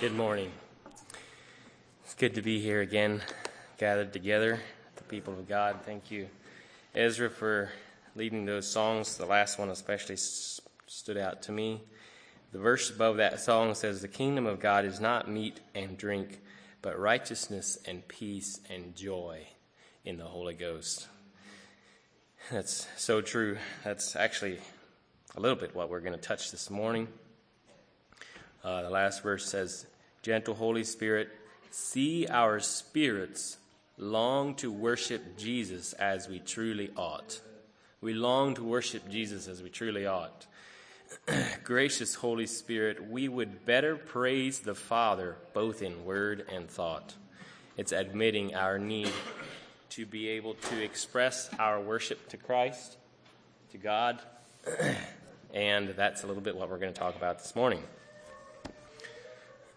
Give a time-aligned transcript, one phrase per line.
[0.00, 0.50] Good morning.
[2.04, 3.20] It's good to be here again,
[3.76, 4.58] gathered together,
[4.96, 5.80] the people of God.
[5.84, 6.28] Thank you,
[6.94, 7.68] Ezra, for
[8.16, 9.18] leading those songs.
[9.18, 11.82] The last one especially stood out to me.
[12.50, 16.40] The verse above that song says, The kingdom of God is not meat and drink,
[16.80, 19.48] but righteousness and peace and joy
[20.06, 21.08] in the Holy Ghost.
[22.50, 23.58] That's so true.
[23.84, 24.60] That's actually
[25.36, 27.06] a little bit what we're going to touch this morning.
[28.64, 29.86] Uh, the last verse says,
[30.22, 31.30] Gentle Holy Spirit,
[31.70, 33.56] see our spirits
[33.96, 37.40] long to worship Jesus as we truly ought.
[38.00, 40.46] We long to worship Jesus as we truly ought.
[41.64, 47.14] Gracious Holy Spirit, we would better praise the Father both in word and thought.
[47.76, 49.12] It's admitting our need
[49.90, 52.96] to be able to express our worship to Christ,
[53.72, 54.20] to God,
[55.54, 57.82] and that's a little bit what we're going to talk about this morning.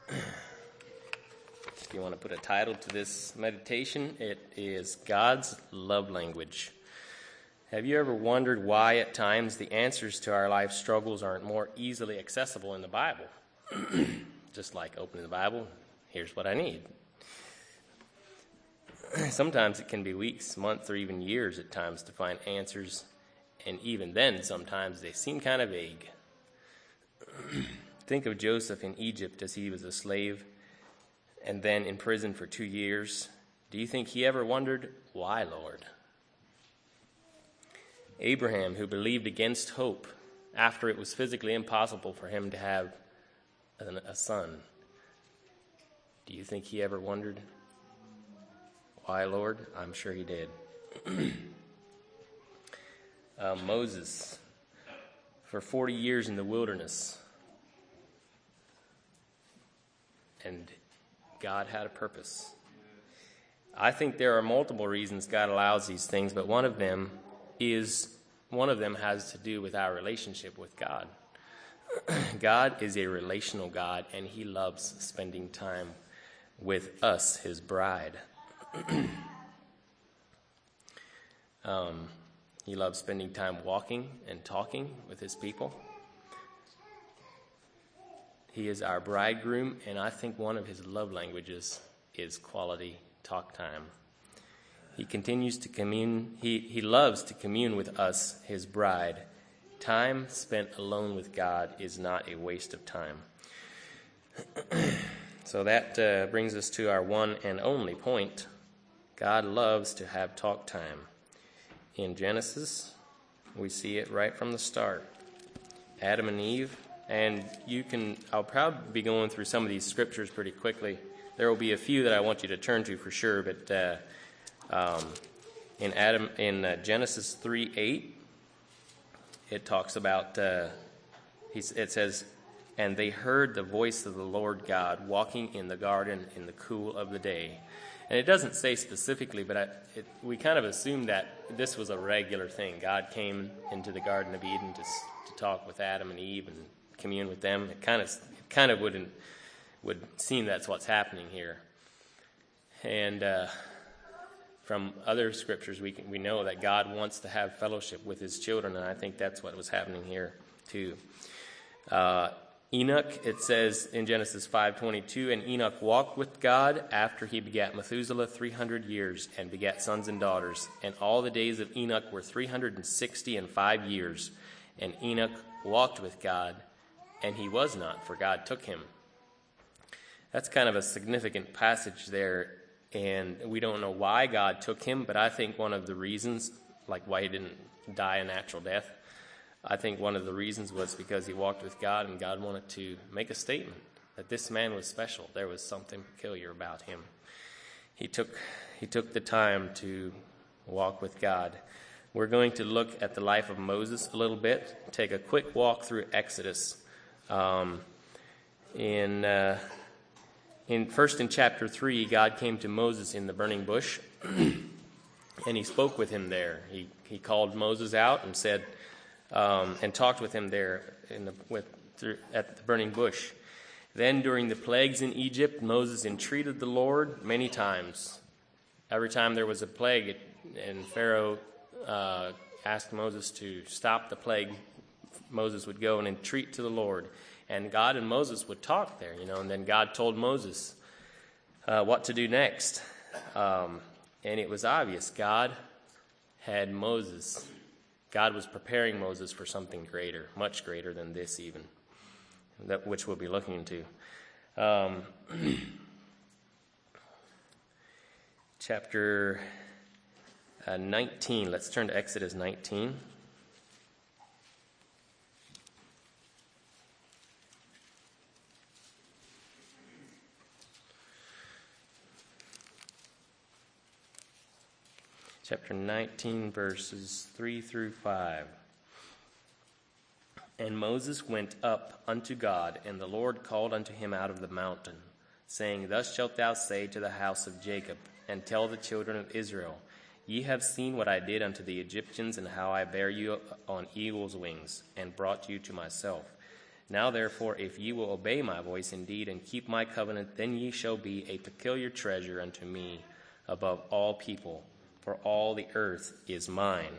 [0.10, 6.72] If you want to put a title to this meditation, it is God's Love Language.
[7.72, 11.70] Have you ever wondered why at times the answers to our life struggles aren't more
[11.76, 13.26] easily accessible in the Bible?
[14.54, 15.68] Just like opening the Bible,
[16.10, 16.82] here's what I need.
[19.30, 23.06] Sometimes it can be weeks, months, or even years at times to find answers,
[23.66, 26.10] and even then, sometimes they seem kind of vague.
[28.06, 30.44] Think of Joseph in Egypt as he was a slave
[31.46, 33.30] and then in prison for two years.
[33.72, 35.86] Do you think he ever wondered, Why, Lord?
[38.20, 40.08] Abraham, who believed against hope
[40.56, 42.94] after it was physically impossible for him to have
[43.80, 44.60] a son,
[46.26, 47.42] do you think he ever wondered,
[49.06, 49.68] Why, Lord?
[49.76, 50.50] I'm sure he did.
[53.40, 54.40] uh, Moses,
[55.44, 57.18] for 40 years in the wilderness,
[60.44, 60.72] and
[61.40, 62.52] God had a purpose.
[63.76, 67.12] I think there are multiple reasons God allows these things, but one of them
[67.60, 68.10] is
[68.50, 71.08] one of them has to do with our relationship with God.
[72.40, 75.90] God is a relational God, and He loves spending time
[76.60, 78.14] with us, His bride.
[81.66, 82.08] um,
[82.66, 85.74] he loves spending time walking and talking with His people.
[88.54, 91.80] He is our bridegroom, and I think one of his love languages
[92.14, 93.86] is quality talk time.
[94.96, 99.24] He continues to commune, he, he loves to commune with us, his bride.
[99.80, 103.24] Time spent alone with God is not a waste of time.
[105.44, 108.46] so that uh, brings us to our one and only point.
[109.16, 111.08] God loves to have talk time.
[111.96, 112.94] In Genesis,
[113.56, 115.10] we see it right from the start.
[116.00, 116.78] Adam and Eve
[117.14, 120.98] and you can, I'll probably be going through some of these scriptures pretty quickly.
[121.38, 123.70] There will be a few that I want you to turn to for sure, but
[123.70, 123.96] uh,
[124.72, 125.06] um,
[125.80, 128.18] in Adam, in uh, Genesis 3 8,
[129.52, 130.70] it talks about, uh,
[131.54, 132.26] it says,
[132.80, 136.54] and they heard the voice of the Lord God walking in the garden in the
[136.54, 137.60] cool of the day.
[138.10, 139.62] And it doesn't say specifically, but I,
[139.96, 142.80] it, we kind of assume that this was a regular thing.
[142.82, 146.66] God came into the Garden of Eden to, to talk with Adam and Eve and
[147.04, 147.70] commune with them.
[147.70, 149.10] It kind of it kind of wouldn't
[149.84, 151.58] would seem that's what's happening here.
[152.82, 153.48] And uh,
[154.64, 158.40] from other scriptures, we can, we know that God wants to have fellowship with His
[158.40, 160.34] children, and I think that's what was happening here
[160.70, 160.96] too.
[161.92, 162.30] Uh,
[162.74, 168.28] Enoch, it says in Genesis 5:22, and Enoch walked with God after he begat Methuselah
[168.28, 173.38] 300 years and begat sons and daughters, and all the days of Enoch were 360
[173.38, 174.32] and five years,
[174.80, 175.32] and Enoch
[175.66, 176.56] walked with God
[177.24, 178.82] and he was not, for God took him.
[180.32, 182.52] That's kind of a significant passage there,
[182.92, 186.52] and we don't know why God took him, but I think one of the reasons,
[186.88, 187.56] like why he didn't
[187.96, 188.90] die a natural death,
[189.64, 192.68] I think one of the reasons was because he walked with God, and God wanted
[192.70, 193.82] to make a statement
[194.18, 195.30] that this man was special.
[195.34, 197.00] There was something peculiar about him.
[197.96, 198.38] He took,
[198.80, 200.12] he took the time to
[200.66, 201.54] walk with God.
[202.14, 205.56] We're going to look at the life of Moses a little bit, take a quick
[205.56, 206.83] walk through Exodus.
[207.30, 207.82] Um,
[208.76, 209.60] in uh,
[210.68, 214.68] in first in chapter three, God came to Moses in the burning bush, and
[215.46, 216.62] he spoke with him there.
[216.70, 218.64] He he called Moses out and said,
[219.32, 221.66] um, and talked with him there in the with
[221.98, 223.32] through, at the burning bush.
[223.96, 228.20] Then during the plagues in Egypt, Moses entreated the Lord many times.
[228.90, 230.22] Every time there was a plague, it,
[230.68, 231.38] and Pharaoh
[231.86, 232.32] uh,
[232.66, 234.50] asked Moses to stop the plague,
[235.34, 237.10] Moses would go and entreat to the Lord.
[237.50, 240.76] And God and Moses would talk there, you know, and then God told Moses
[241.68, 242.82] uh, what to do next.
[243.36, 243.82] Um,
[244.24, 245.52] and it was obvious God
[246.40, 247.48] had Moses,
[248.12, 251.64] God was preparing Moses for something greater, much greater than this, even,
[252.66, 253.86] that, which we'll be looking into.
[254.58, 255.04] Um,
[258.60, 259.42] chapter
[260.68, 262.98] uh, 19, let's turn to Exodus 19.
[275.46, 278.48] Chapter 19, verses 3 through 5.
[280.58, 284.48] And Moses went up unto God, and the Lord called unto him out of the
[284.48, 284.96] mountain,
[285.46, 287.98] saying, Thus shalt thou say to the house of Jacob,
[288.30, 289.80] and tell the children of Israel,
[290.26, 293.88] Ye have seen what I did unto the Egyptians, and how I bare you on
[293.94, 296.24] eagle's wings, and brought you to myself.
[296.90, 300.72] Now therefore, if ye will obey my voice indeed, and keep my covenant, then ye
[300.72, 303.04] shall be a peculiar treasure unto me
[303.50, 304.64] above all people
[305.04, 306.96] for all the earth is mine.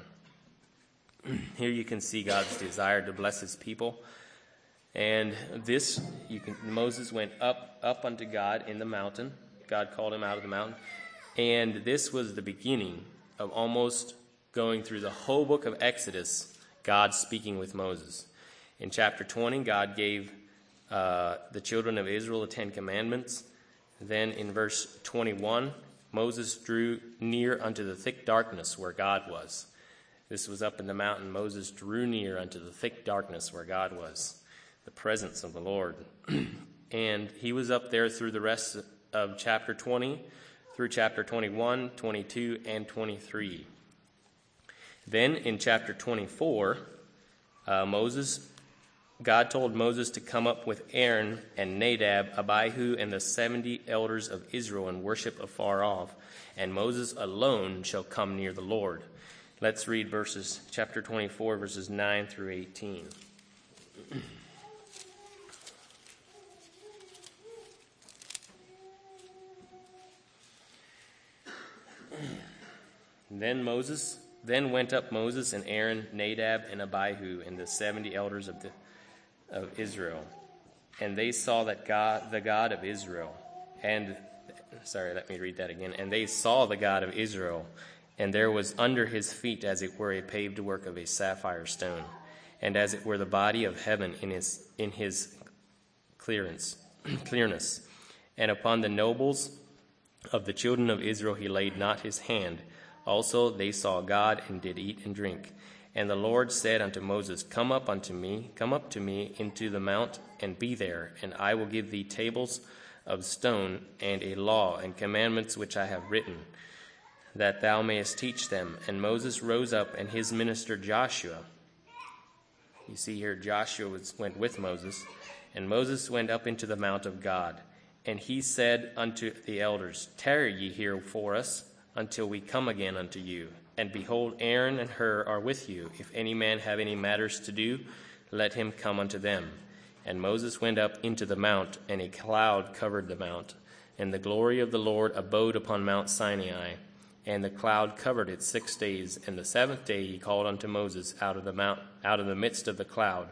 [1.56, 3.98] Here you can see God's desire to bless his people.
[4.94, 5.34] And
[5.64, 9.32] this, you can, Moses went up, up unto God in the mountain.
[9.68, 10.76] God called him out of the mountain.
[11.38, 13.02] And this was the beginning
[13.38, 14.14] of almost
[14.52, 18.26] going through the whole book of Exodus, God speaking with Moses.
[18.78, 20.30] In chapter 20, God gave
[20.90, 23.44] uh, the children of Israel the Ten Commandments.
[23.98, 25.72] Then in verse 21,
[26.14, 29.66] Moses drew near unto the thick darkness where God was.
[30.28, 31.28] This was up in the mountain.
[31.28, 34.40] Moses drew near unto the thick darkness where God was,
[34.84, 35.96] the presence of the Lord.
[36.92, 38.76] and he was up there through the rest
[39.12, 40.22] of chapter 20,
[40.76, 43.66] through chapter 21, 22, and 23.
[45.08, 46.78] Then in chapter 24,
[47.66, 48.48] uh, Moses
[49.22, 54.28] God told Moses to come up with Aaron and Nadab, Abihu, and the seventy elders
[54.28, 56.14] of Israel and worship afar off,
[56.56, 59.04] and Moses alone shall come near the Lord.
[59.60, 63.08] Let's read verses chapter 24, verses 9 through 18.
[73.30, 78.48] then Moses then went up Moses and Aaron, Nadab and Abihu, and the seventy elders
[78.48, 78.70] of the
[79.50, 80.24] of Israel.
[81.00, 83.34] And they saw that God, the God of Israel,
[83.82, 84.16] and
[84.84, 85.94] sorry, let me read that again.
[85.94, 87.66] And they saw the God of Israel,
[88.18, 91.66] and there was under his feet, as it were, a paved work of a sapphire
[91.66, 92.04] stone,
[92.62, 95.36] and as it were the body of heaven in his in his
[96.18, 96.76] clearance,
[97.26, 97.86] clearness.
[98.36, 99.50] And upon the nobles
[100.32, 102.62] of the children of Israel he laid not his hand.
[103.06, 105.52] Also they saw God and did eat and drink.
[105.94, 109.70] And the Lord said unto Moses, Come up unto me, come up to me into
[109.70, 112.60] the mount, and be there, and I will give thee tables
[113.06, 116.38] of stone, and a law and commandments which I have written,
[117.36, 118.76] that thou mayest teach them.
[118.88, 121.38] And Moses rose up, and his minister Joshua.
[122.88, 125.04] You see here, Joshua was, went with Moses,
[125.54, 127.60] and Moses went up into the mount of God.
[128.04, 131.64] And he said unto the elders, Tarry ye here for us
[131.94, 133.48] until we come again unto you.
[133.76, 135.90] And behold, Aaron and Hur are with you.
[135.98, 137.80] If any man have any matters to do,
[138.30, 139.50] let him come unto them.
[140.04, 143.54] And Moses went up into the mount, and a cloud covered the mount.
[143.98, 146.74] And the glory of the Lord abode upon Mount Sinai.
[147.26, 149.18] And the cloud covered it six days.
[149.26, 152.34] And the seventh day he called unto Moses out of the mount, out of the
[152.34, 153.28] midst of the cloud.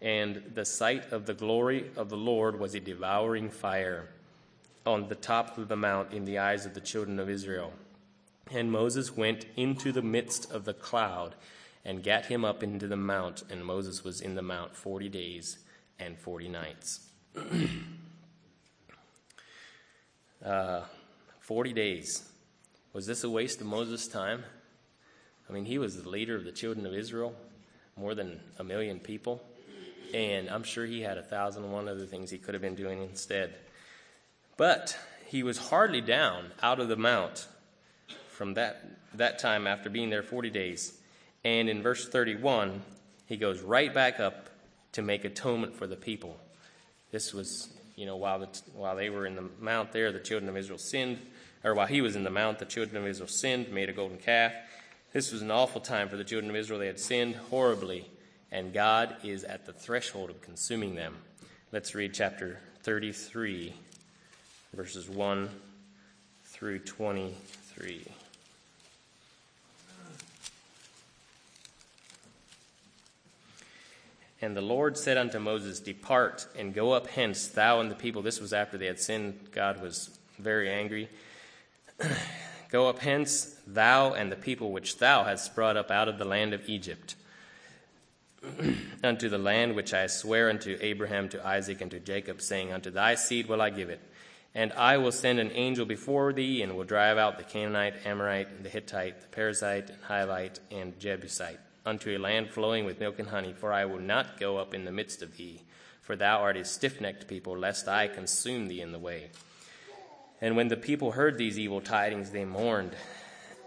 [0.00, 4.08] And the sight of the glory of the Lord was a devouring fire
[4.86, 7.72] on the top of the mount in the eyes of the children of Israel.
[8.52, 11.34] And Moses went into the midst of the cloud
[11.84, 15.58] and gat him up into the mount, and Moses was in the mount forty days
[15.98, 17.08] and forty nights.
[20.44, 20.82] uh,
[21.40, 22.28] forty days.
[22.92, 24.42] Was this a waste of Moses' time?
[25.48, 27.34] I mean, he was the leader of the children of Israel,
[27.96, 29.42] more than a million people,
[30.12, 32.74] and I'm sure he had a thousand and one other things he could have been
[32.74, 33.54] doing instead.
[34.56, 37.46] But he was hardly down out of the mount
[38.40, 38.82] from that,
[39.12, 40.98] that time after being there 40 days.
[41.44, 42.80] And in verse 31,
[43.26, 44.48] he goes right back up
[44.92, 46.38] to make atonement for the people.
[47.10, 50.48] This was, you know, while, the, while they were in the mount there, the children
[50.48, 51.18] of Israel sinned,
[51.64, 54.16] or while he was in the mount, the children of Israel sinned, made a golden
[54.16, 54.54] calf.
[55.12, 56.80] This was an awful time for the children of Israel.
[56.80, 58.06] They had sinned horribly,
[58.50, 61.14] and God is at the threshold of consuming them.
[61.72, 63.74] Let's read chapter 33,
[64.72, 65.50] verses 1
[66.46, 68.06] through 23.
[74.42, 78.22] And the Lord said unto Moses, Depart and go up hence, thou and the people.
[78.22, 79.50] This was after they had sinned.
[79.52, 81.10] God was very angry.
[82.70, 86.24] go up hence, thou and the people which thou hast brought up out of the
[86.24, 87.16] land of Egypt,
[89.04, 92.90] unto the land which I swear unto Abraham, to Isaac, and to Jacob, saying, Unto
[92.90, 94.00] thy seed will I give it.
[94.54, 98.62] And I will send an angel before thee, and will drive out the Canaanite, Amorite,
[98.62, 103.28] the Hittite, the Perizzite, and Hivite, and Jebusite unto a land flowing with milk and
[103.28, 105.60] honey, for I will not go up in the midst of thee,
[106.00, 109.30] for thou art a stiff necked people, lest I consume thee in the way.
[110.40, 112.94] And when the people heard these evil tidings, they mourned,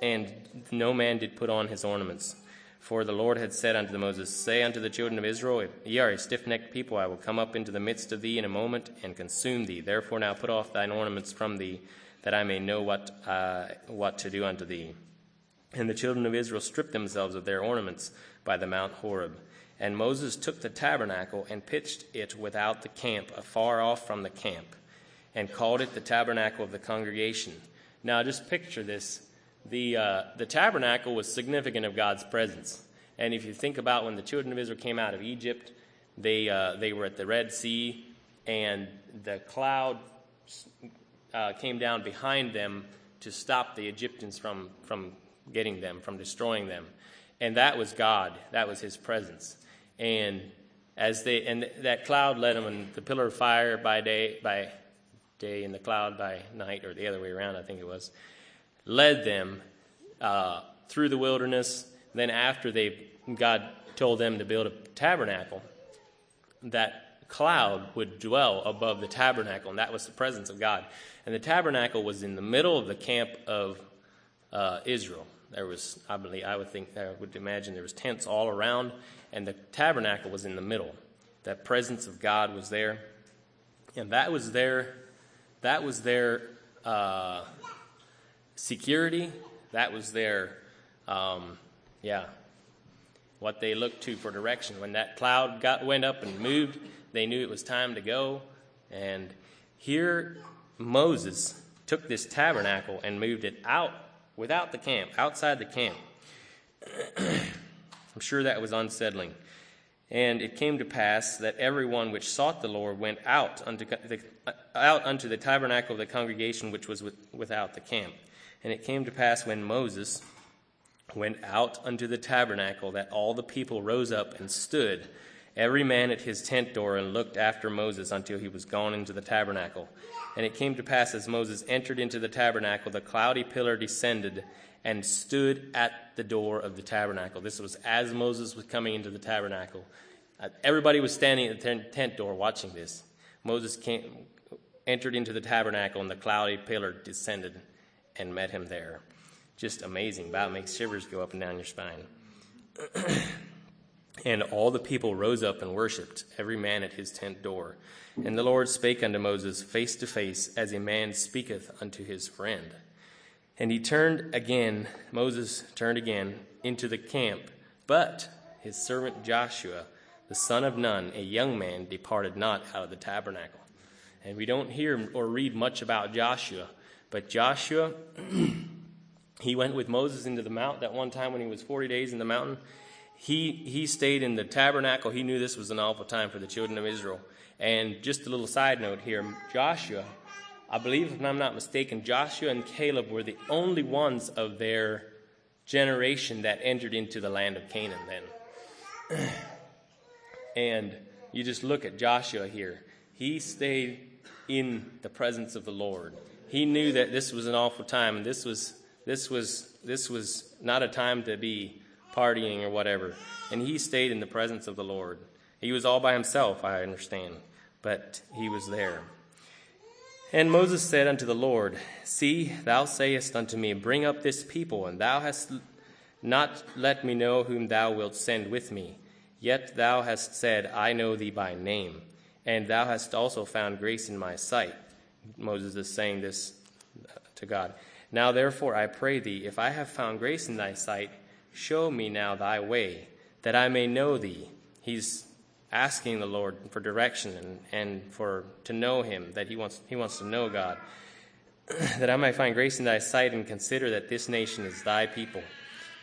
[0.02, 0.34] and
[0.72, 2.36] no man did put on his ornaments.
[2.80, 6.00] For the Lord had said unto Moses, Say unto the children of Israel, If ye
[6.00, 8.46] are a stiff necked people, I will come up into the midst of thee in
[8.46, 9.80] a moment and consume thee.
[9.80, 11.82] Therefore now put off thine ornaments from thee,
[12.24, 14.96] that I may know what, uh, what to do unto thee.
[15.74, 18.12] And the children of Israel stripped themselves of their ornaments
[18.44, 19.38] by the Mount Horeb.
[19.80, 24.30] And Moses took the tabernacle and pitched it without the camp, afar off from the
[24.30, 24.76] camp,
[25.34, 27.54] and called it the tabernacle of the congregation.
[28.04, 29.24] Now, just picture this.
[29.66, 32.84] The, uh, the tabernacle was significant of God's presence.
[33.18, 35.72] And if you think about when the children of Israel came out of Egypt,
[36.18, 38.06] they, uh, they were at the Red Sea,
[38.46, 38.88] and
[39.24, 39.98] the cloud
[41.34, 42.86] uh, came down behind them
[43.22, 45.14] to stop the Egyptians from, from
[45.52, 46.86] getting them, from destroying them.
[47.42, 48.34] And that was God.
[48.52, 49.58] That was his presence.
[50.00, 50.42] And
[50.96, 54.70] as they and that cloud led them and the pillar of fire by day by
[55.40, 58.12] day and the cloud by night, or the other way around, I think it was,
[58.86, 59.62] led them
[60.22, 61.86] uh, through the wilderness.
[62.14, 65.62] Then after they God told them to build a tabernacle,
[66.64, 70.86] that cloud would dwell above the tabernacle, and that was the presence of God.
[71.26, 73.80] And the tabernacle was in the middle of the camp of
[74.54, 75.26] uh, Israel.
[75.52, 78.92] There was, I believe, I would think, I would imagine there was tents all around,
[79.32, 80.96] and the tabernacle was in the middle.
[81.44, 83.00] That presence of God was there,
[83.96, 84.96] and that was their,
[85.62, 86.42] that was their
[86.86, 87.44] uh,
[88.56, 89.32] security.
[89.74, 90.58] That was their,
[91.08, 91.58] um,
[92.02, 92.26] yeah,
[93.40, 94.80] what they looked to for direction.
[94.80, 96.80] When that cloud got went up and moved,
[97.12, 98.42] they knew it was time to go.
[98.90, 99.34] And
[99.78, 100.38] here
[100.78, 103.92] Moses took this tabernacle and moved it out
[104.36, 105.98] without the camp, outside the camp.
[107.18, 109.34] I'm sure that was unsettling.
[110.12, 114.20] And it came to pass that everyone which sought the Lord went out unto the,
[114.46, 118.14] uh, out unto the tabernacle of the congregation which was with, without the camp.
[118.64, 120.22] And it came to pass when Moses
[121.16, 125.08] went out unto the tabernacle that all the people rose up and stood,
[125.58, 129.14] every man at his tent door, and looked after Moses until he was gone into
[129.14, 129.90] the tabernacle.
[130.36, 134.44] And it came to pass as Moses entered into the tabernacle, the cloudy pillar descended
[134.84, 137.42] and stood at the door of the tabernacle.
[137.42, 139.86] This was as Moses was coming into the tabernacle.
[140.40, 143.04] Uh, everybody was standing at the tent door watching this.
[143.44, 144.26] Moses came,
[144.88, 147.62] entered into the tabernacle, and the cloudy pillar descended
[148.16, 149.02] and met him there.
[149.56, 150.30] Just amazing.
[150.30, 152.04] About makes shivers go up and down your spine.
[154.26, 157.76] and all the people rose up and worshipped, every man at his tent door.
[158.24, 162.28] And the Lord spake unto Moses face to face, as a man speaketh unto his
[162.28, 162.74] friend.
[163.58, 167.42] And he turned again, Moses turned again into the camp,
[167.88, 168.30] but
[168.62, 169.86] his servant Joshua,
[170.30, 173.60] the son of Nun, a young man, departed not out of the tabernacle.
[174.24, 176.70] And we don't hear or read much about Joshua,
[177.10, 177.92] but Joshua,
[179.42, 182.14] he went with Moses into the mount that one time when he was 40 days
[182.14, 182.58] in the mountain.
[183.24, 185.10] He, he stayed in the tabernacle.
[185.10, 187.22] He knew this was an awful time for the children of Israel.
[187.58, 190.04] And just a little side note here Joshua,
[190.70, 195.04] I believe, if I'm not mistaken, Joshua and Caleb were the only ones of their
[195.66, 198.00] generation that entered into the land of Canaan
[199.10, 199.30] then.
[200.58, 200.94] and
[201.32, 202.84] you just look at Joshua here.
[203.14, 204.02] He stayed
[204.50, 206.14] in the presence of the Lord.
[206.50, 208.74] He knew that this was an awful time, this was
[209.06, 211.83] this was this was not a time to be
[212.16, 213.16] partying or whatever.
[213.52, 215.20] And he stayed in the presence of the Lord.
[215.62, 217.36] He was all by himself, I understand,
[217.82, 219.02] but he was there.
[220.34, 224.88] And Moses said unto the Lord, See, thou sayest unto me, Bring up this people,
[224.88, 225.52] and thou hast
[226.22, 228.98] not let me know whom thou wilt send with me.
[229.40, 232.02] Yet thou hast said, I know thee by name,
[232.46, 234.74] and thou hast also found grace in my sight.
[235.38, 236.54] Moses is saying this
[237.36, 237.74] to God.
[238.12, 241.12] Now therefore I pray thee, if I have found grace in thy sight,
[241.54, 243.08] show me now thy way,
[243.44, 244.50] that I may know thee.
[244.82, 245.26] He's
[245.72, 249.96] asking the Lord for direction and, and for to know him, that he wants, he
[249.96, 250.78] wants to know God.
[252.00, 255.06] that I might find grace in thy sight and consider that this nation is thy
[255.06, 255.42] people.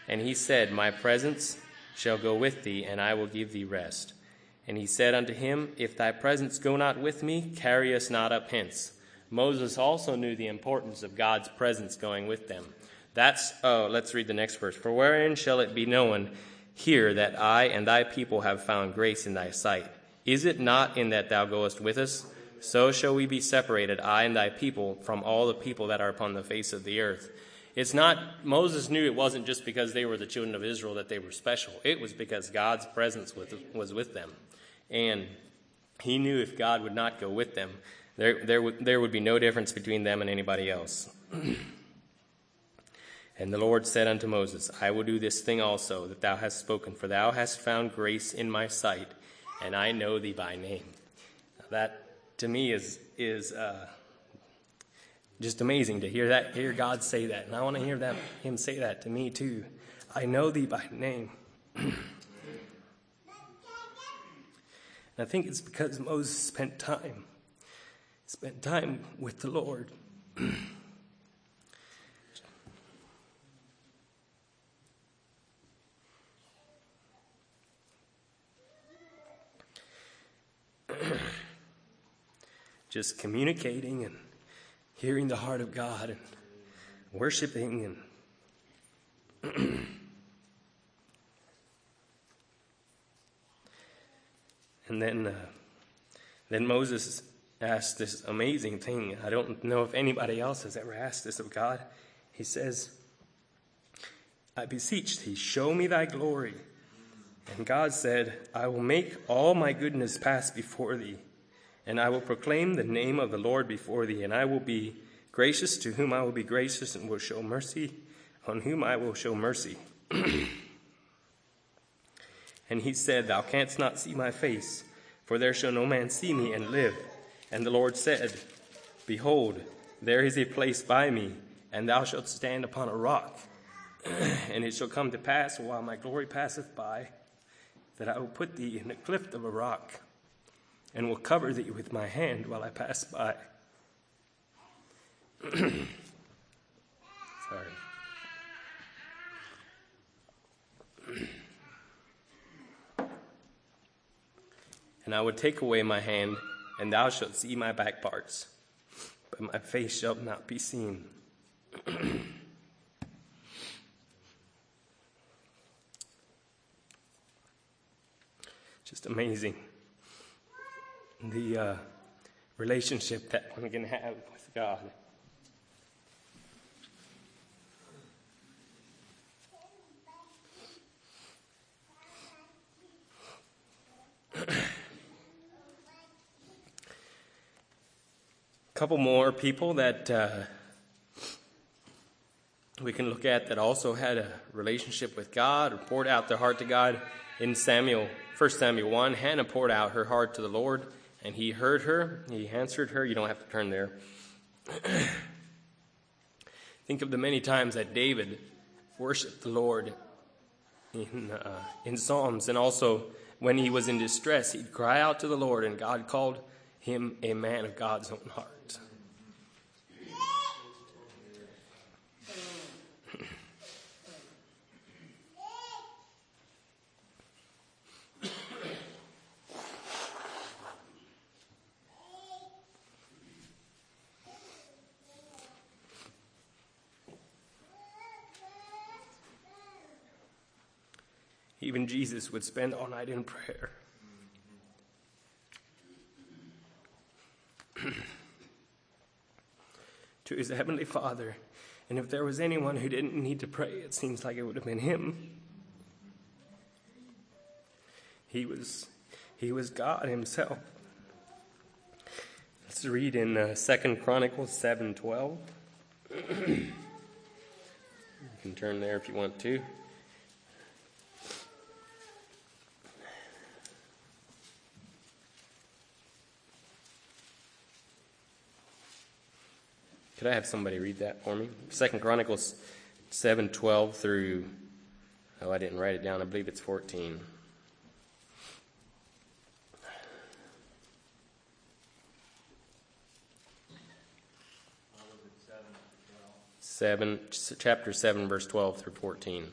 [0.09, 1.59] And he said, My presence
[1.95, 4.15] shall go with thee, and I will give thee rest.
[4.67, 8.33] And he said unto him, If thy presence go not with me, carry us not
[8.33, 8.93] up hence.
[9.31, 12.65] Moses also knew the importance of God's presence going with them.
[13.15, 14.77] That's, oh, let's read the next verse.
[14.77, 16.31] For wherein shall it be known
[16.75, 19.87] here that I and thy people have found grace in thy sight?
[20.25, 22.27] Is it not in that thou goest with us?
[22.61, 26.11] So shall we be separated, I and thy people, from all the people that are
[26.11, 27.31] upon the face of the earth.
[27.75, 31.09] It's not, Moses knew it wasn't just because they were the children of Israel that
[31.09, 31.73] they were special.
[31.85, 33.35] It was because God's presence
[33.75, 34.33] was with them.
[34.91, 35.27] And
[36.03, 37.71] he knew if God would not go with them,
[38.17, 41.09] there, there, there would be no difference between them and anybody else.
[43.41, 46.61] and the Lord said unto Moses, I will do this thing also that thou hast
[46.61, 49.09] spoken, for thou hast found grace in my sight,
[49.63, 50.85] and I know thee by name.
[51.71, 52.05] That
[52.39, 53.87] to me is is uh,
[55.41, 58.15] just amazing to hear that, hear God say that, and I want to hear that
[58.43, 59.65] Him say that to me too.
[60.15, 61.31] I know thee by name.
[61.77, 61.95] and
[65.19, 67.25] I think it's because Moses spent time,
[68.27, 69.91] spent time with the Lord.
[82.91, 84.17] just communicating and
[84.95, 86.19] hearing the heart of God and
[87.13, 87.97] worshiping and
[94.89, 95.47] and then uh,
[96.51, 97.23] then Moses
[97.61, 99.17] asked this amazing thing.
[99.25, 101.81] I don't know if anybody else has ever asked this of God.
[102.33, 102.91] He says,
[104.57, 106.55] I beseech thee, show me thy glory.
[107.57, 111.19] And God said, I will make all my goodness pass before thee
[111.91, 114.95] and I will proclaim the name of the Lord before thee, and I will be
[115.33, 117.93] gracious to whom I will be gracious, and will show mercy
[118.47, 119.77] on whom I will show mercy.
[120.13, 120.47] and
[122.83, 124.85] he said, Thou canst not see my face,
[125.27, 126.95] for there shall no man see me and live.
[127.51, 128.35] And the Lord said,
[129.05, 129.61] Behold,
[130.01, 131.33] there is a place by me,
[131.73, 133.41] and thou shalt stand upon a rock.
[134.05, 137.09] and it shall come to pass, while my glory passeth by,
[137.99, 140.01] that I will put thee in the cleft of a rock
[140.95, 143.35] and will cover thee with my hand while I pass by.
[145.53, 145.77] Sorry.
[155.05, 156.37] and I would take away my hand,
[156.79, 158.49] and thou shalt see my back parts,
[159.31, 161.05] but my face shall not be seen.
[168.85, 169.55] Just amazing
[171.29, 171.77] the uh,
[172.57, 174.79] relationship that one can have with God.
[184.35, 184.47] A
[188.75, 190.31] couple more people that uh,
[192.81, 196.39] we can look at that also had a relationship with God or poured out their
[196.39, 196.99] heart to God
[197.39, 199.13] in Samuel, 1 Samuel 1.
[199.13, 200.87] Hannah poured out her heart to the Lord.
[201.23, 203.05] And he heard her, he answered her.
[203.05, 203.99] You don't have to turn there.
[206.87, 208.39] Think of the many times that David
[208.99, 209.95] worshiped the Lord
[210.93, 213.05] in, uh, in Psalms, and also
[213.39, 216.39] when he was in distress, he'd cry out to the Lord, and God called
[216.79, 218.60] him a man of God's own heart.
[241.71, 243.71] Even Jesus would spend all night in prayer.
[250.25, 251.37] to his heavenly Father.
[251.89, 254.57] And if there was anyone who didn't need to pray, it seems like it would
[254.57, 255.31] have been him.
[258.27, 258.89] He was,
[259.37, 260.59] he was God himself.
[262.65, 265.39] Let's read in uh, 2 Chronicles 7.12.
[266.49, 266.73] you
[268.43, 269.63] can turn there if you want to.
[280.21, 281.49] Could I have somebody read that for me?
[281.71, 282.55] Second Chronicles
[283.09, 284.45] seven twelve through
[285.41, 286.21] oh I didn't write it down.
[286.21, 287.21] I believe it's fourteen.
[296.61, 297.21] Seven,
[297.59, 299.47] chapter seven, verse twelve through fourteen.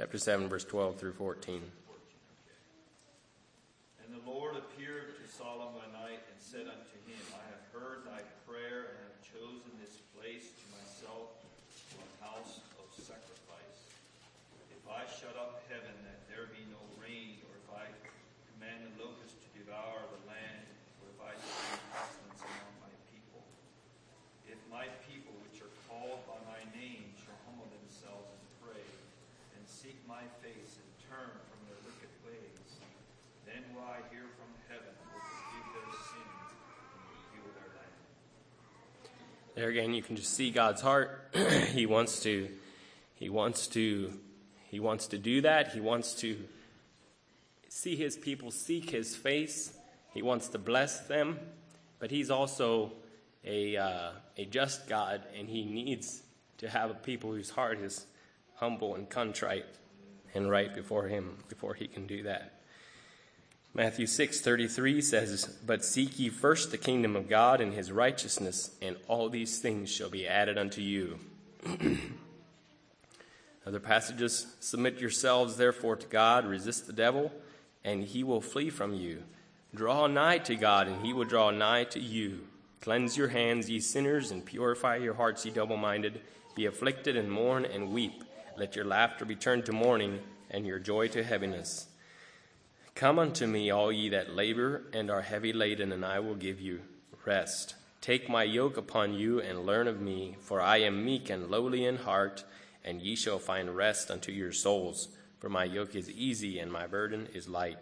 [0.00, 1.60] Chapter 7, verse 12 through 14.
[4.00, 8.08] And the Lord appeared to Solomon by night and said unto him, I have heard
[8.08, 11.36] thy prayer and have chosen this place to myself
[11.92, 13.92] for a house of sacrifice.
[14.72, 17.84] If I shut up heaven that there be no rain, or if I
[18.56, 20.64] command the locust to devour the land,
[21.04, 23.44] or if I send pestilence among my people,
[24.48, 28.80] if my people which are called by my name shall humble themselves and pray,
[29.59, 32.80] and seek my face and turn from their wicked ways,
[33.46, 37.94] then will I hear from heaven, will forgive their sins, and will heal their land.
[39.54, 41.36] There again, you can just see God's heart.
[41.68, 42.48] he wants to,
[43.14, 44.12] he wants to,
[44.70, 45.68] he wants to do that.
[45.68, 46.36] He wants to
[47.68, 49.72] see his people seek his face.
[50.12, 51.38] He wants to bless them,
[52.00, 52.90] but he's also
[53.44, 56.22] a uh, a just God, and he needs
[56.58, 58.04] to have a people whose heart is
[58.60, 59.64] humble and contrite
[60.34, 62.60] and right before him before he can do that.
[63.72, 68.96] Matthew 6:33 says, "But seek ye first the kingdom of God and his righteousness, and
[69.08, 71.20] all these things shall be added unto you."
[73.66, 77.32] Other passages, "Submit yourselves therefore to God, resist the devil,
[77.82, 79.22] and he will flee from you.
[79.74, 82.48] Draw nigh to God, and he will draw nigh to you.
[82.80, 86.20] Cleanse your hands, ye sinners, and purify your hearts, ye double-minded.
[86.54, 88.24] Be afflicted and mourn and weep.
[88.60, 90.20] Let your laughter be turned to mourning,
[90.50, 91.88] and your joy to heaviness."
[92.94, 96.60] Come unto me, all ye that labor and are heavy laden, and I will give
[96.60, 96.82] you
[97.24, 97.74] rest.
[98.02, 101.86] Take my yoke upon you and learn of me, for I am meek and lowly
[101.86, 102.44] in heart,
[102.84, 105.08] and ye shall find rest unto your souls.
[105.38, 107.78] For my yoke is easy and my burden is light.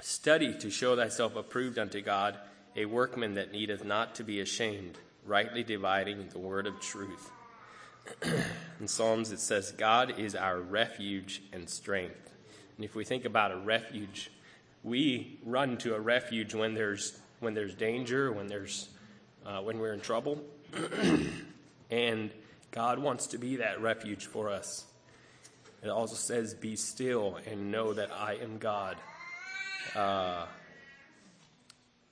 [0.00, 2.38] Study to show thyself approved unto God,
[2.74, 7.30] a workman that needeth not to be ashamed, rightly dividing the word of truth.
[8.80, 12.30] In Psalms it says, God is our refuge and strength.
[12.76, 14.30] And if we think about a refuge,
[14.82, 18.88] we run to a refuge when there's when there's danger, when there's
[19.44, 20.42] uh, when we're in trouble,
[21.90, 22.30] and
[22.70, 24.84] God wants to be that refuge for us.
[25.82, 28.96] It also says, "Be still and know that I am God."
[29.94, 30.46] Uh,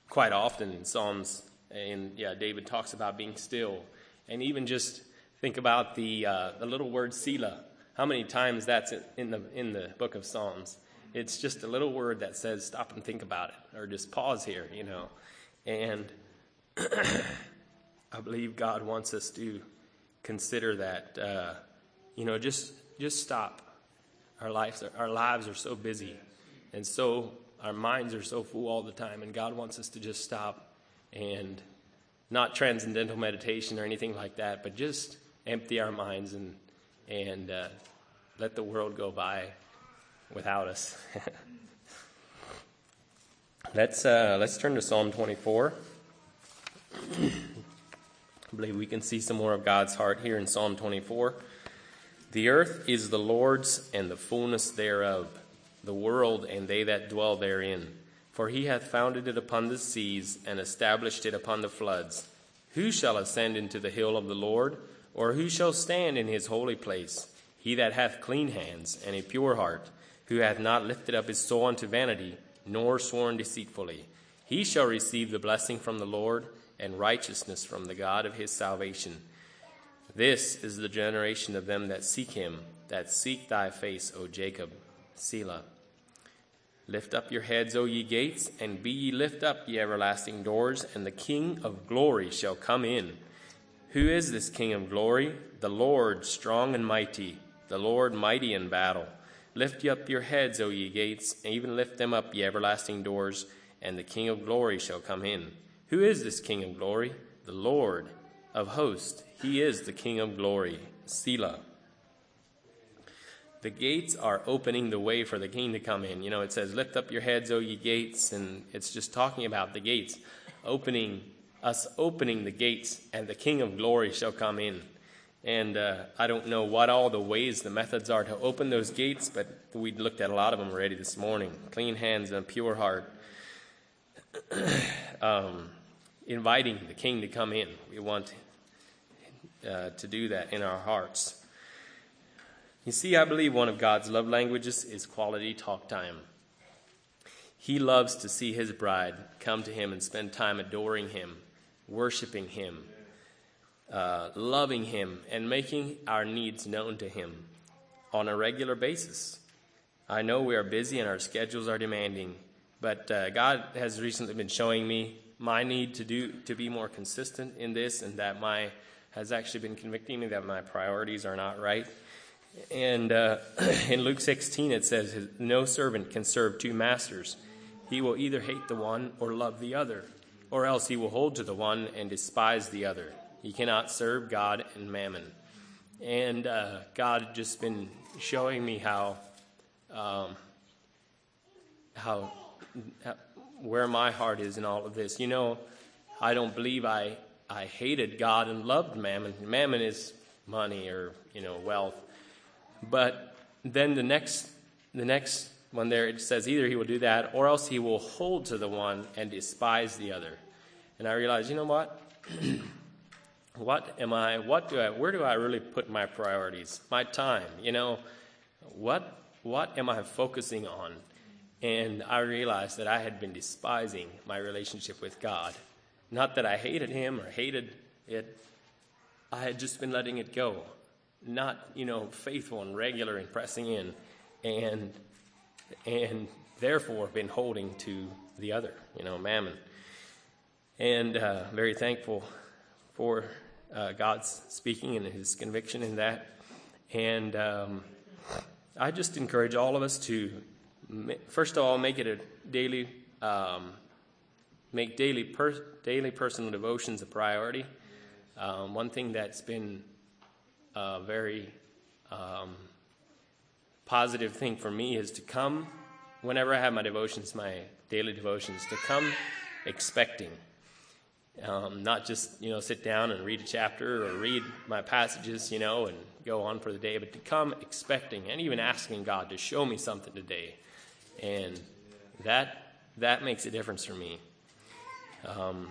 [0.09, 3.83] quite often in Psalms, and yeah, David talks about being still,
[4.27, 5.01] and even just
[5.41, 9.73] think about the uh, the little word "Selah." How many times that's in the in
[9.73, 10.77] the book of Psalms?
[11.13, 14.45] It's just a little word that says stop and think about it, or just pause
[14.45, 15.09] here, you know.
[15.65, 16.11] And
[16.77, 19.61] I believe God wants us to
[20.23, 21.53] consider that, uh,
[22.15, 23.61] you know, just just stop.
[24.41, 26.15] Our lives are, our lives are so busy,
[26.71, 29.99] and so our minds are so full all the time, and God wants us to
[29.99, 30.73] just stop
[31.11, 31.61] and
[32.29, 35.17] not transcendental meditation or anything like that, but just
[35.49, 36.55] empty our minds and
[37.07, 37.69] and uh,
[38.37, 39.45] let the world go by
[40.31, 40.95] without us.
[43.73, 45.73] let's uh, let's turn to Psalm 24.
[47.21, 51.33] I believe we can see some more of God's heart here in Psalm 24.
[52.31, 55.27] The earth is the Lord's and the fullness thereof,
[55.83, 57.95] the world and they that dwell therein.
[58.31, 62.27] For he hath founded it upon the seas and established it upon the floods.
[62.73, 64.77] Who shall ascend into the hill of the Lord?
[65.13, 67.27] Or who shall stand in his holy place?
[67.57, 69.89] He that hath clean hands and a pure heart,
[70.25, 74.05] who hath not lifted up his soul unto vanity, nor sworn deceitfully.
[74.45, 76.45] He shall receive the blessing from the Lord
[76.79, 79.21] and righteousness from the God of his salvation.
[80.15, 84.71] This is the generation of them that seek him, that seek thy face, O Jacob.
[85.15, 85.63] Selah.
[86.87, 90.85] Lift up your heads, O ye gates, and be ye lift up, ye everlasting doors,
[90.95, 93.17] and the King of glory shall come in.
[93.93, 95.35] Who is this King of glory?
[95.61, 99.07] The Lord strong and mighty, the Lord mighty in battle.
[99.55, 103.01] Lift ye up your heads, O ye gates, and even lift them up, ye everlasting
[103.01, 103.47] doors,
[103.81, 105.53] and the King of glory shall come in.
[105.87, 107.13] Who is this King of glory?
[107.45, 108.09] The Lord
[108.53, 109.23] of hosts.
[109.41, 110.79] He is the King of glory.
[111.07, 111.61] Selah.
[113.61, 116.21] The gates are opening the way for the king to come in.
[116.21, 119.45] You know, it says, Lift up your heads, O ye gates, and it's just talking
[119.45, 120.17] about the gates,
[120.63, 121.23] opening,
[121.63, 124.81] us opening the gates, and the King of glory shall come in.
[125.43, 128.89] And uh, I don't know what all the ways, the methods are to open those
[128.89, 131.51] gates, but we looked at a lot of them already this morning.
[131.71, 133.11] Clean hands and a pure heart.
[135.21, 135.69] um,
[136.27, 137.69] inviting the king to come in.
[137.89, 138.33] We want
[139.67, 141.43] uh, to do that in our hearts.
[142.85, 146.17] You see, I believe one of God's love languages is quality talk time.
[147.57, 151.37] He loves to see his bride come to him and spend time adoring him,
[151.89, 152.83] worshiping him,
[153.91, 157.45] uh, loving him, and making our needs known to him.
[158.11, 159.39] on a regular basis.
[160.09, 162.35] I know we are busy and our schedules are demanding,
[162.81, 166.89] but uh, God has recently been showing me my need to do to be more
[166.89, 168.71] consistent in this, and that my
[169.11, 171.85] has actually been convicting me that my priorities are not right.
[172.71, 173.37] And uh,
[173.89, 177.37] in Luke 16, it says, "No servant can serve two masters.
[177.89, 180.05] He will either hate the one or love the other,
[180.51, 183.13] or else he will hold to the one and despise the other.
[183.41, 185.31] He cannot serve God and mammon."
[186.01, 189.17] And uh, God just been showing me how,
[189.91, 190.35] um,
[191.93, 192.31] how,
[193.03, 193.15] how,
[193.61, 195.19] where my heart is in all of this.
[195.19, 195.57] You know,
[196.21, 197.17] I don't believe I,
[197.49, 199.33] I hated God and loved mammon.
[199.41, 200.13] Mammon is
[200.47, 201.95] money or, you know, wealth.
[202.89, 203.35] But
[203.65, 204.49] then the next,
[204.93, 207.99] the next one there, it says either he will do that or else he will
[207.99, 210.37] hold to the one and despise the other.
[210.97, 212.01] And I realized, you know what?
[213.55, 217.47] what am I, what do I, where do I really put my priorities, my time,
[217.61, 217.99] you know,
[218.75, 220.93] what, what am I focusing on?
[221.61, 225.53] And I realized that I had been despising my relationship with God.
[226.09, 227.73] Not that I hated Him or hated
[228.07, 228.37] it,
[229.31, 230.63] I had just been letting it go.
[231.25, 233.93] Not, you know, faithful and regular and pressing in,
[234.43, 234.93] and,
[235.85, 236.27] and
[236.59, 239.53] therefore been holding to the other, you know, mammon.
[240.77, 242.23] And uh, very thankful
[242.93, 243.25] for
[243.73, 246.39] uh, God's speaking and His conviction in that.
[246.93, 247.83] And um,
[248.77, 250.31] I just encourage all of us to,
[251.27, 252.89] first of all, make it a daily,
[253.21, 253.73] um,
[254.71, 255.53] make daily per,
[255.83, 257.65] daily personal devotions a priority.
[258.37, 259.83] Um, one thing that's been
[260.75, 261.51] a very
[262.11, 262.55] um,
[263.89, 265.65] positive thing for me is to come
[266.21, 267.55] whenever I have my devotions, my
[267.89, 269.11] daily devotions, to come
[269.65, 270.29] expecting.
[271.43, 275.53] Um, not just you know sit down and read a chapter or read my passages
[275.53, 279.05] you know and go on for the day but to come expecting and even asking
[279.05, 280.55] god to show me something today
[281.23, 281.57] and
[282.25, 284.19] that that makes a difference for me
[285.25, 285.69] um,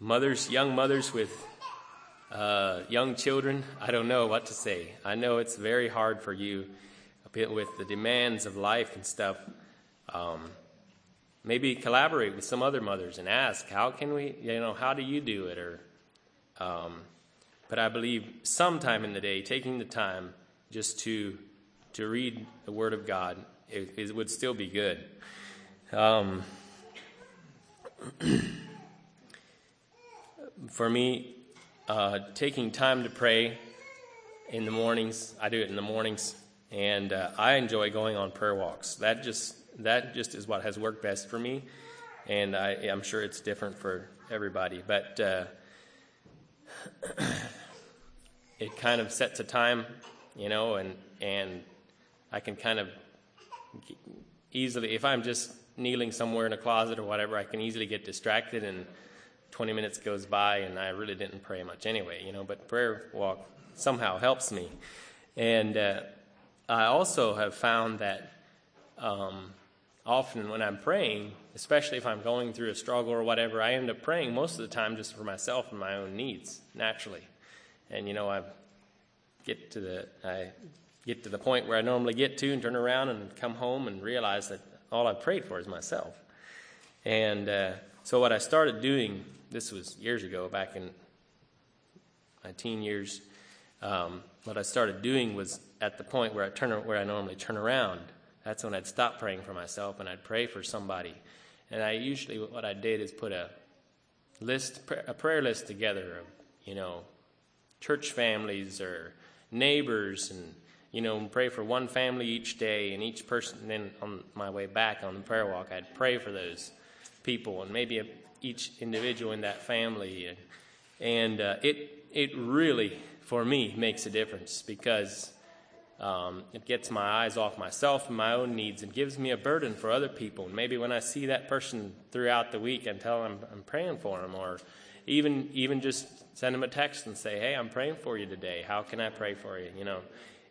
[0.00, 1.46] mothers young mothers with
[2.30, 6.32] uh, young children i don't know what to say i know it's very hard for
[6.32, 6.66] you
[7.34, 9.36] with the demands of life and stuff
[10.12, 10.50] um,
[11.44, 15.02] maybe collaborate with some other mothers and ask, how can we, you know, how do
[15.02, 15.58] you do it?
[15.58, 15.80] Or,
[16.58, 17.02] um,
[17.68, 20.34] but I believe sometime in the day, taking the time
[20.70, 21.38] just to
[21.92, 23.36] to read the Word of God,
[23.68, 25.04] it, it would still be good.
[25.92, 26.44] Um,
[30.68, 31.34] for me,
[31.90, 33.58] uh, taking time to pray
[34.50, 36.36] in the mornings, I do it in the mornings,
[36.70, 38.94] and uh, I enjoy going on prayer walks.
[38.94, 41.64] That just that just is what has worked best for me,
[42.28, 44.84] and I, am sure it's different for everybody.
[44.86, 45.44] But uh,
[48.60, 49.84] it kind of sets a time,
[50.36, 51.64] you know, and and
[52.30, 52.88] I can kind of
[54.52, 58.04] easily, if I'm just kneeling somewhere in a closet or whatever, I can easily get
[58.04, 58.86] distracted and
[59.60, 62.44] 20 minutes goes by and I really didn't pray much anyway, you know.
[62.44, 64.70] But prayer walk somehow helps me,
[65.36, 66.00] and uh,
[66.66, 68.32] I also have found that.
[68.96, 69.52] Um,
[70.06, 73.90] often when I'm praying, especially if I'm going through a struggle or whatever, I end
[73.90, 77.28] up praying most of the time just for myself and my own needs naturally.
[77.90, 78.42] And you know, I
[79.44, 80.52] get to the I
[81.04, 83.88] get to the point where I normally get to and turn around and come home
[83.88, 86.14] and realize that all I prayed for is myself.
[87.04, 87.72] And uh,
[88.04, 90.90] so what I started doing, this was years ago, back in
[92.44, 93.20] my teen years.
[93.82, 97.34] Um, what I started doing was at the point where I turn where I normally
[97.34, 98.00] turn around
[98.44, 101.14] that's when I'd stop praying for myself and I'd pray for somebody.
[101.70, 103.50] And I usually, what I did is put a
[104.40, 106.26] list, a prayer list together of,
[106.64, 107.02] you know,
[107.80, 109.12] church families or
[109.50, 110.54] neighbors and,
[110.90, 113.58] you know, pray for one family each day and each person.
[113.62, 116.72] And then on my way back on the prayer walk, I'd pray for those
[117.22, 118.04] people and maybe a,
[118.40, 120.36] each individual in that family.
[121.00, 125.32] And, uh, it, it really, for me, makes a difference because
[126.00, 129.36] um, it gets my eyes off myself and my own needs and gives me a
[129.36, 130.46] burden for other people.
[130.46, 133.62] And maybe when I see that person throughout the week and tell them I'm, I'm
[133.62, 134.60] praying for them, or
[135.06, 138.64] even even just send them a text and say, "Hey, I'm praying for you today.
[138.66, 140.00] How can I pray for you?" You know,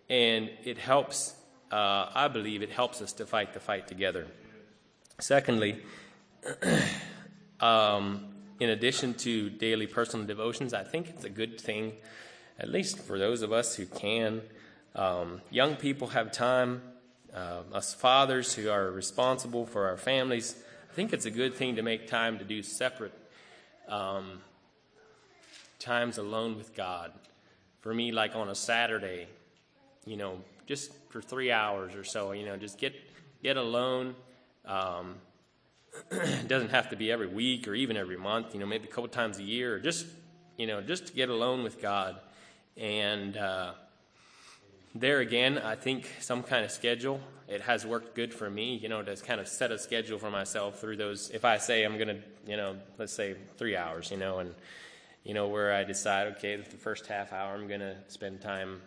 [0.09, 1.35] and it helps.
[1.71, 4.27] Uh, I believe it helps us to fight the fight together.
[5.19, 5.81] Secondly,
[7.59, 8.25] um,
[8.59, 11.93] in addition to daily personal devotions, I think it's a good thing,
[12.59, 14.41] at least for those of us who can
[14.95, 16.81] um, young people have time.
[17.33, 20.55] Uh, us fathers who are responsible for our families,
[20.89, 23.13] I think it's a good thing to make time to do separate
[23.87, 24.41] um,
[25.77, 27.11] times alone with God.
[27.81, 29.27] for me, like on a Saturday,
[30.05, 32.93] you know, just for three hours or so, you know, just get
[33.41, 34.15] get alone.
[34.65, 35.15] Um,
[36.11, 38.53] it doesn't have to be every week or even every month.
[38.53, 40.05] You know, maybe a couple times a year, or just
[40.57, 42.19] you know, just to get alone with God.
[42.77, 43.73] And uh,
[44.93, 47.21] there again, I think some kind of schedule.
[47.47, 50.29] It has worked good for me, you know, to kind of set a schedule for
[50.29, 51.31] myself through those.
[51.31, 54.53] If I say I'm going to, you know, let's say three hours, you know, and
[55.23, 58.81] you know, where I decide, okay, the first half hour I'm going to spend time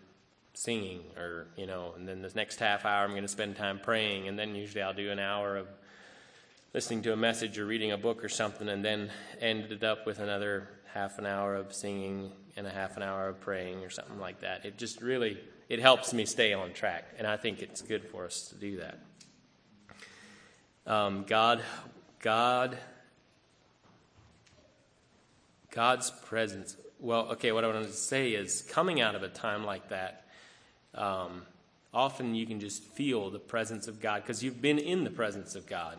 [0.54, 3.80] singing, or, you know, and then the next half hour I'm going to spend time
[3.82, 5.68] praying, and then usually I'll do an hour of
[6.74, 10.18] listening to a message or reading a book or something, and then ended up with
[10.18, 14.18] another half an hour of singing and a half an hour of praying or something
[14.18, 14.64] like that.
[14.64, 18.24] It just really it helps me stay on track, and I think it's good for
[18.24, 18.98] us to do that.
[20.86, 21.62] Um, God,
[22.20, 22.78] God
[25.72, 26.76] God's presence.
[27.00, 30.26] Well, okay, what I wanted to say is coming out of a time like that,
[30.94, 31.42] um,
[31.92, 35.54] often you can just feel the presence of God because you've been in the presence
[35.54, 35.98] of God.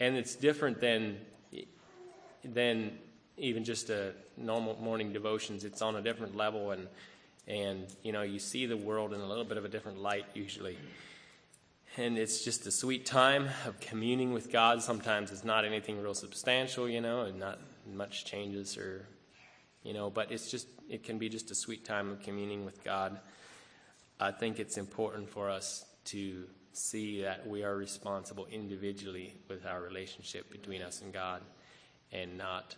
[0.00, 1.18] And it's different than,
[2.42, 2.98] than
[3.36, 5.64] even just a normal morning devotions.
[5.64, 6.88] It's on a different level, and,
[7.46, 10.24] and you know, you see the world in a little bit of a different light
[10.34, 10.78] usually.
[11.96, 14.82] And it's just a sweet time of communing with God.
[14.82, 17.58] Sometimes it's not anything real substantial, you know, and not
[17.92, 19.06] much changes or,
[19.82, 22.82] you know, but it's just, it can be just a sweet time of communing with
[22.84, 23.18] God.
[24.20, 29.80] I think it's important for us to see that we are responsible individually with our
[29.82, 31.42] relationship between us and God
[32.12, 32.76] and not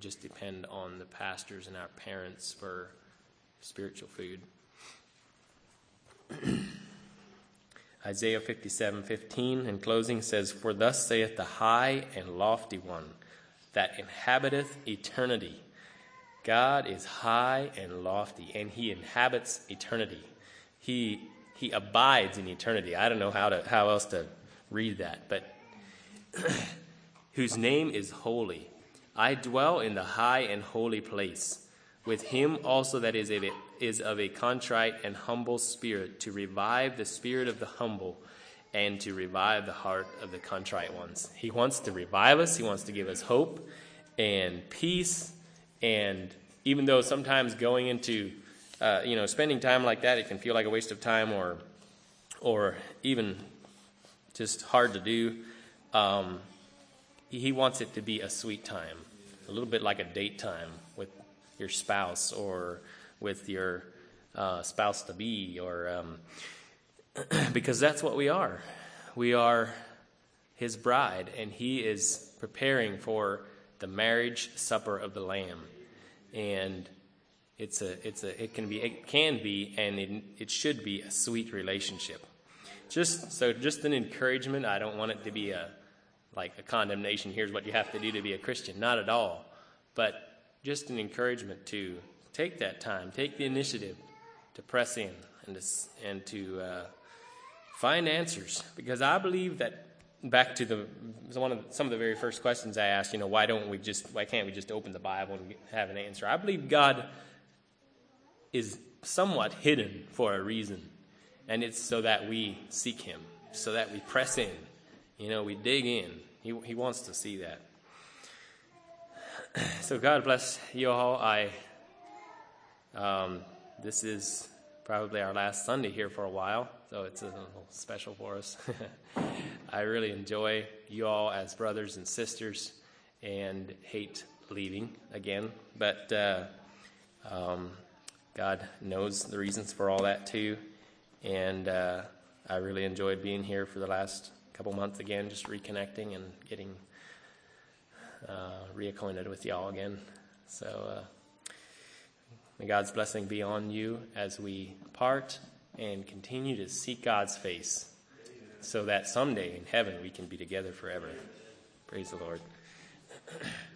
[0.00, 2.90] just depend on the pastors and our parents for
[3.60, 4.40] spiritual food.
[8.06, 13.14] Isaiah 57:15 in closing says, "For thus saith the high and lofty one,
[13.72, 15.62] that inhabiteth eternity.
[16.44, 20.22] God is high and lofty, and he inhabits eternity.
[20.78, 22.94] He, he abides in eternity.
[22.94, 24.26] I don't know how, to, how else to
[24.70, 25.42] read that, but
[27.32, 28.70] whose name is holy.
[29.16, 31.66] I dwell in the high and holy place,
[32.06, 36.32] with him also that is of, a, is of a contrite and humble spirit, to
[36.32, 38.16] revive the spirit of the humble
[38.72, 41.28] and to revive the heart of the contrite ones.
[41.34, 43.68] He wants to revive us, He wants to give us hope
[44.16, 45.32] and peace.
[45.82, 46.32] And
[46.64, 48.30] even though sometimes going into,
[48.80, 51.32] uh, you know, spending time like that, it can feel like a waste of time
[51.32, 51.58] or,
[52.40, 53.36] or even
[54.34, 55.36] just hard to do,
[55.92, 56.40] um,
[57.28, 58.96] He wants it to be a sweet time,
[59.48, 61.08] a little bit like a date time with
[61.58, 62.80] your spouse or
[63.20, 63.84] with your
[64.34, 65.88] uh, spouse to be or.
[65.88, 66.18] Um,
[67.52, 68.60] because that's what we are.
[69.14, 69.72] We are
[70.54, 73.40] his bride, and he is preparing for
[73.78, 75.60] the marriage supper of the Lamb.
[76.34, 76.88] And
[77.58, 81.02] it's a, it's a, it can be, it can be, and it, it should be
[81.02, 82.24] a sweet relationship.
[82.88, 84.64] Just so, just an encouragement.
[84.64, 85.68] I don't want it to be a,
[86.36, 87.32] like a condemnation.
[87.32, 88.78] Here's what you have to do to be a Christian.
[88.78, 89.44] Not at all.
[89.94, 90.14] But
[90.62, 91.98] just an encouragement to
[92.32, 93.96] take that time, take the initiative
[94.54, 95.10] to press in
[95.46, 95.62] and to,
[96.06, 96.84] and to uh,
[97.78, 99.86] find answers because I believe that
[100.22, 100.86] back to the
[101.34, 103.68] one of the, some of the very first questions I asked, you know, why don't
[103.68, 106.26] we just why can't we just open the Bible and have an answer?
[106.26, 107.04] I believe God
[108.52, 110.88] is somewhat hidden for a reason,
[111.48, 113.20] and it's so that we seek Him,
[113.52, 114.50] so that we press in,
[115.18, 116.10] you know, we dig in.
[116.42, 117.60] He He wants to see that.
[119.80, 121.16] So God bless you all.
[121.16, 121.50] I
[122.94, 123.40] um,
[123.82, 124.46] this is
[124.84, 128.56] probably our last Sunday here for a while so it's a little special for us.
[129.72, 132.72] I really enjoy you all as brothers and sisters
[133.22, 136.44] and hate leaving again, but uh,
[137.30, 137.72] um,
[138.38, 140.56] God knows the reasons for all that too.
[141.24, 142.02] And uh,
[142.48, 146.76] I really enjoyed being here for the last couple months again, just reconnecting and getting
[148.28, 149.98] uh, reacquainted with y'all again.
[150.46, 151.52] So uh,
[152.60, 155.40] may God's blessing be on you as we part
[155.76, 157.86] and continue to seek God's face
[158.60, 161.08] so that someday in heaven we can be together forever.
[161.88, 162.40] Praise the Lord.